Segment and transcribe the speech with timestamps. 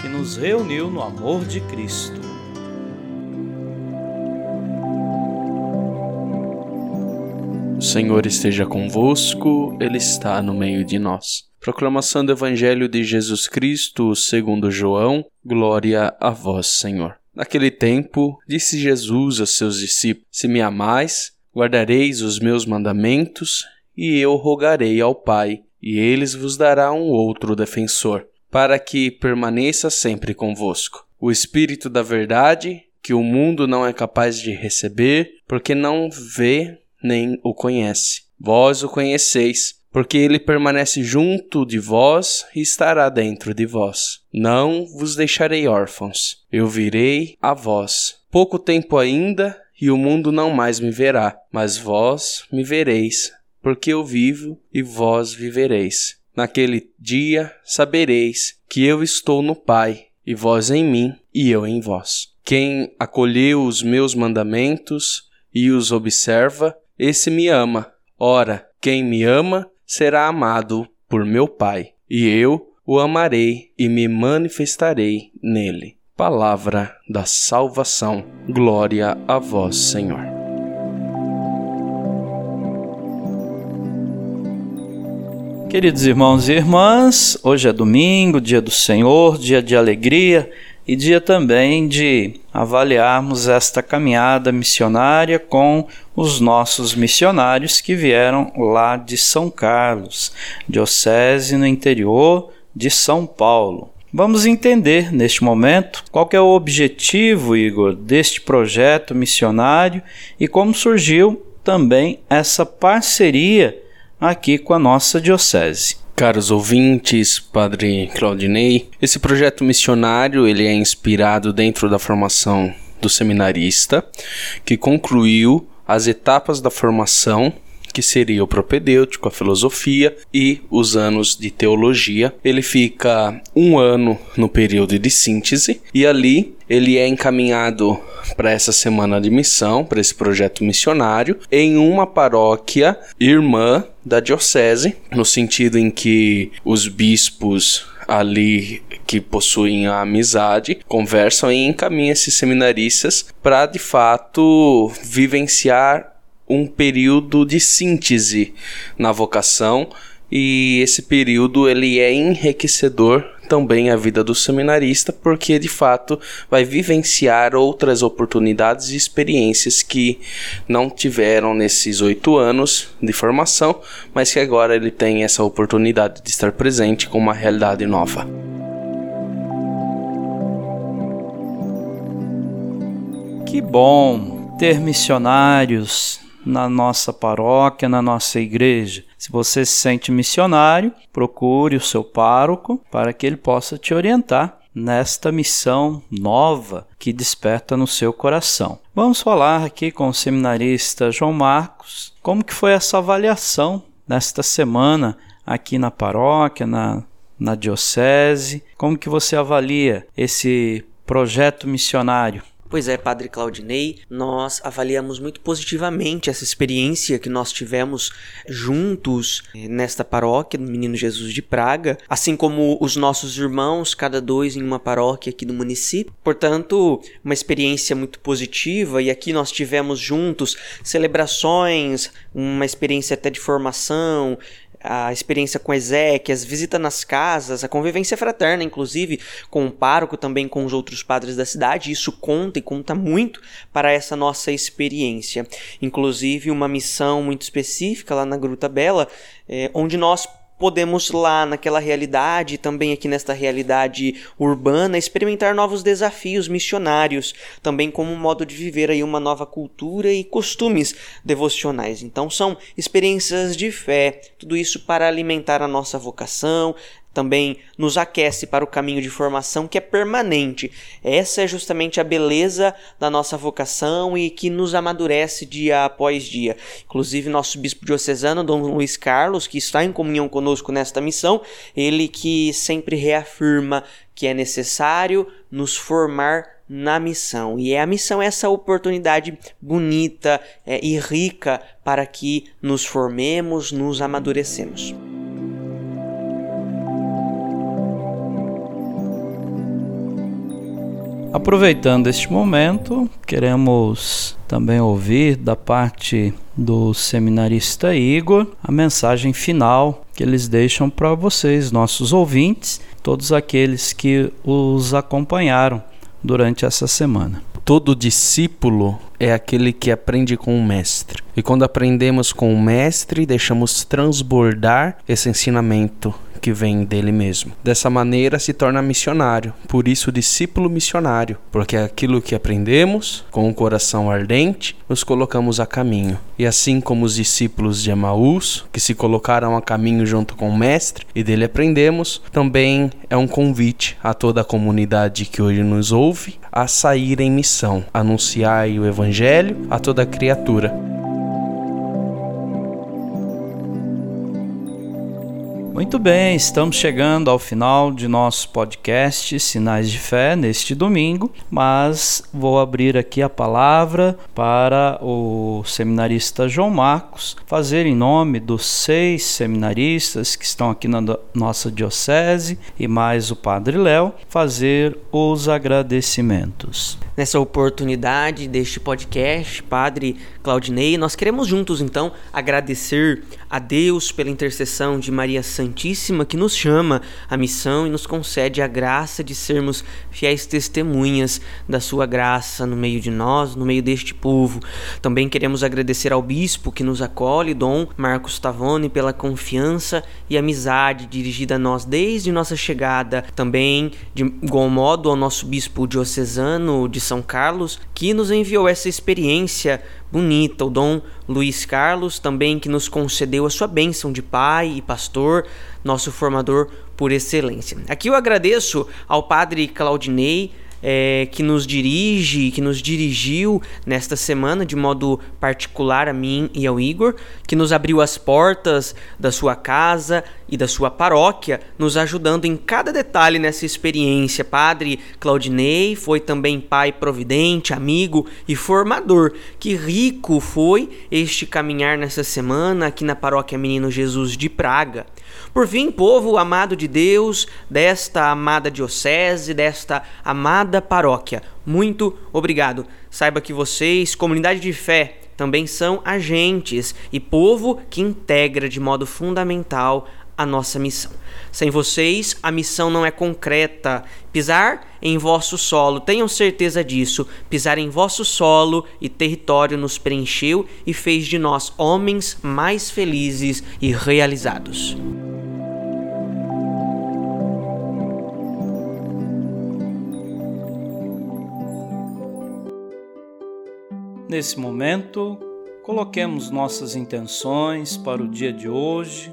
[0.00, 2.20] que nos reuniu no amor de Cristo.
[7.76, 11.44] O Senhor esteja convosco, Ele está no meio de nós.
[11.60, 17.16] Proclamação do Evangelho de Jesus Cristo, segundo João, glória a vós, Senhor.
[17.34, 23.64] Naquele tempo, disse Jesus a seus discípulos: Se me amais, guardareis os meus mandamentos,
[23.96, 28.26] e eu rogarei ao Pai, e eles vos dará um outro defensor
[28.56, 31.06] para que permaneça sempre convosco.
[31.20, 36.78] O Espírito da Verdade, que o mundo não é capaz de receber, porque não vê
[37.02, 38.22] nem o conhece.
[38.40, 44.22] Vós o conheceis, porque ele permanece junto de vós e estará dentro de vós.
[44.32, 48.20] Não vos deixarei órfãos, eu virei a vós.
[48.30, 53.92] Pouco tempo ainda, e o mundo não mais me verá, mas vós me vereis, porque
[53.92, 56.16] eu vivo e vós vivereis.
[56.36, 61.80] Naquele dia sabereis que eu estou no Pai, e vós em mim, e eu em
[61.80, 62.28] vós.
[62.44, 67.90] Quem acolheu os meus mandamentos e os observa, esse me ama.
[68.18, 74.06] Ora, quem me ama será amado por meu Pai, e eu o amarei e me
[74.06, 75.96] manifestarei nele.
[76.16, 78.24] Palavra da salvação.
[78.48, 80.35] Glória a vós, Senhor.
[85.68, 90.48] Queridos irmãos e irmãs, hoje é domingo, dia do Senhor, dia de alegria
[90.86, 98.96] e dia também de avaliarmos esta caminhada missionária com os nossos missionários que vieram lá
[98.96, 100.32] de São Carlos,
[100.68, 103.90] diocese no interior de São Paulo.
[104.12, 110.00] Vamos entender neste momento qual é o objetivo, Igor, deste projeto missionário
[110.38, 113.76] e como surgiu também essa parceria
[114.30, 115.96] aqui com a nossa diocese.
[116.14, 124.04] Caros ouvintes, Padre Claudinei, esse projeto missionário ele é inspirado dentro da formação do seminarista,
[124.64, 127.52] que concluiu as etapas da formação
[127.96, 132.34] que seria o propedêutico, a filosofia e os anos de teologia.
[132.44, 137.98] Ele fica um ano no período de síntese e ali ele é encaminhado
[138.36, 144.94] para essa semana de missão, para esse projeto missionário, em uma paróquia irmã da diocese,
[145.10, 152.34] no sentido em que os bispos ali que possuem a amizade conversam e encaminham esses
[152.34, 156.15] seminaristas para de fato vivenciar
[156.48, 158.54] um período de síntese
[158.98, 159.88] na vocação
[160.30, 166.18] e esse período ele é enriquecedor também a vida do seminarista porque de fato
[166.50, 170.18] vai vivenciar outras oportunidades e experiências que
[170.68, 173.80] não tiveram nesses oito anos de formação,
[174.12, 178.26] mas que agora ele tem essa oportunidade de estar presente com uma realidade nova.
[183.46, 189.04] Que bom ter missionários na nossa paróquia, na nossa igreja.
[189.18, 194.58] Se você se sente missionário, procure o seu pároco para que ele possa te orientar
[194.74, 198.78] nesta missão nova que desperta no seu coração.
[198.94, 205.16] Vamos falar aqui com o seminarista João Marcos como que foi essa avaliação nesta semana
[205.46, 207.04] aqui na paróquia, na,
[207.38, 212.42] na diocese, como que você avalia esse projeto missionário?
[212.68, 218.10] Pois é, Padre Claudinei, nós avaliamos muito positivamente essa experiência que nós tivemos
[218.48, 224.20] juntos eh, nesta paróquia do Menino Jesus de Praga, assim como os nossos irmãos, cada
[224.20, 226.12] dois em uma paróquia aqui do município.
[226.24, 233.38] Portanto, uma experiência muito positiva e aqui nós tivemos juntos celebrações, uma experiência até de
[233.38, 234.38] formação,
[234.88, 240.48] a experiência com Ezequias, visita nas casas, a convivência fraterna, inclusive com o pároco, também
[240.48, 241.90] com os outros padres da cidade.
[241.90, 243.40] Isso conta e conta muito
[243.72, 245.46] para essa nossa experiência.
[245.82, 249.08] Inclusive, uma missão muito específica lá na Gruta Bela,
[249.48, 250.26] é, onde nós
[250.58, 258.12] podemos lá naquela realidade, também aqui nesta realidade urbana, experimentar novos desafios missionários, também como
[258.12, 260.94] um modo de viver aí uma nova cultura e costumes
[261.24, 262.02] devocionais.
[262.02, 266.74] Então são experiências de fé, tudo isso para alimentar a nossa vocação,
[267.16, 270.70] também nos aquece para o caminho de formação que é permanente.
[271.02, 276.58] Essa é justamente a beleza da nossa vocação e que nos amadurece dia após dia.
[276.84, 281.40] Inclusive, nosso bispo diocesano, Dom Luiz Carlos, que está em comunhão conosco nesta missão,
[281.74, 283.82] ele que sempre reafirma
[284.14, 287.58] que é necessário nos formar na missão.
[287.58, 294.02] E é a missão essa oportunidade bonita é, e rica para que nos formemos, nos
[294.02, 294.94] amadurecemos.
[301.36, 310.22] Aproveitando este momento, queremos também ouvir da parte do seminarista Igor a mensagem final que
[310.22, 315.82] eles deixam para vocês, nossos ouvintes, todos aqueles que os acompanharam
[316.24, 317.42] durante essa semana.
[317.66, 321.22] Todo discípulo é aquele que aprende com o mestre.
[321.36, 326.14] E quando aprendemos com o mestre, deixamos transbordar esse ensinamento
[326.46, 327.50] que vem dele mesmo.
[327.64, 333.54] Dessa maneira se torna missionário, por isso discípulo missionário, porque aquilo que aprendemos com o
[333.54, 336.16] coração ardente, nos colocamos a caminho.
[336.38, 340.56] E assim como os discípulos de Emaús, que se colocaram a caminho junto com o
[340.56, 345.90] mestre e dele aprendemos, também é um convite a toda a comunidade que hoje nos
[345.90, 350.95] ouve a sair em missão, anunciar o evangelho a toda criatura.
[355.76, 362.22] Muito bem, estamos chegando ao final de nosso podcast Sinais de Fé neste domingo, mas
[362.32, 369.22] vou abrir aqui a palavra para o seminarista João Marcos fazer em nome dos seis
[369.26, 371.02] seminaristas que estão aqui na
[371.34, 376.96] nossa diocese e mais o Padre Léo fazer os agradecimentos.
[377.16, 385.00] Nessa oportunidade deste podcast, Padre Claudinei, nós queremos juntos então agradecer a Deus pela intercessão
[385.00, 389.82] de Maria Santíssima que nos chama à missão e nos concede a graça de sermos
[390.10, 394.60] fiéis testemunhas da sua graça no meio de nós, no meio deste povo.
[395.00, 401.06] Também queremos agradecer ao bispo que nos acolhe, Dom Marcos Tavone, pela confiança e amizade
[401.06, 403.24] dirigida a nós desde nossa chegada.
[403.34, 408.88] Também, de igual modo, ao nosso bispo diocesano de São Carlos, que nos enviou essa
[408.88, 414.74] experiência bonita, o Dom Luiz Carlos, também que nos concedeu a sua bênção de pai
[414.76, 415.46] e pastor,
[415.84, 417.78] nosso formador por excelência.
[417.88, 424.64] Aqui eu agradeço ao Padre Claudinei é, que nos dirige, que nos dirigiu nesta semana
[424.64, 427.14] de modo particular a mim e ao Igor,
[427.46, 432.56] que nos abriu as portas da sua casa e da sua paróquia, nos ajudando em
[432.56, 434.44] cada detalhe nessa experiência.
[434.44, 439.32] Padre Claudinei foi também pai providente, amigo e formador.
[439.58, 445.06] Que rico foi este caminhar nessa semana aqui na paróquia Menino Jesus de Praga.
[445.52, 452.86] Por fim, povo amado de Deus, desta amada diocese, desta amada paróquia, muito obrigado.
[453.10, 459.06] Saiba que vocês, comunidade de fé, também são agentes e povo que integra de modo
[459.06, 461.12] fundamental a nossa missão.
[461.50, 464.04] Sem vocês, a missão não é concreta.
[464.32, 467.26] Pisar em vosso solo, tenham certeza disso.
[467.48, 473.62] Pisar em vosso solo e território nos preencheu e fez de nós homens mais felizes
[473.80, 474.96] e realizados.
[484.28, 485.38] Nesse momento,
[485.84, 489.32] coloquemos nossas intenções para o dia de hoje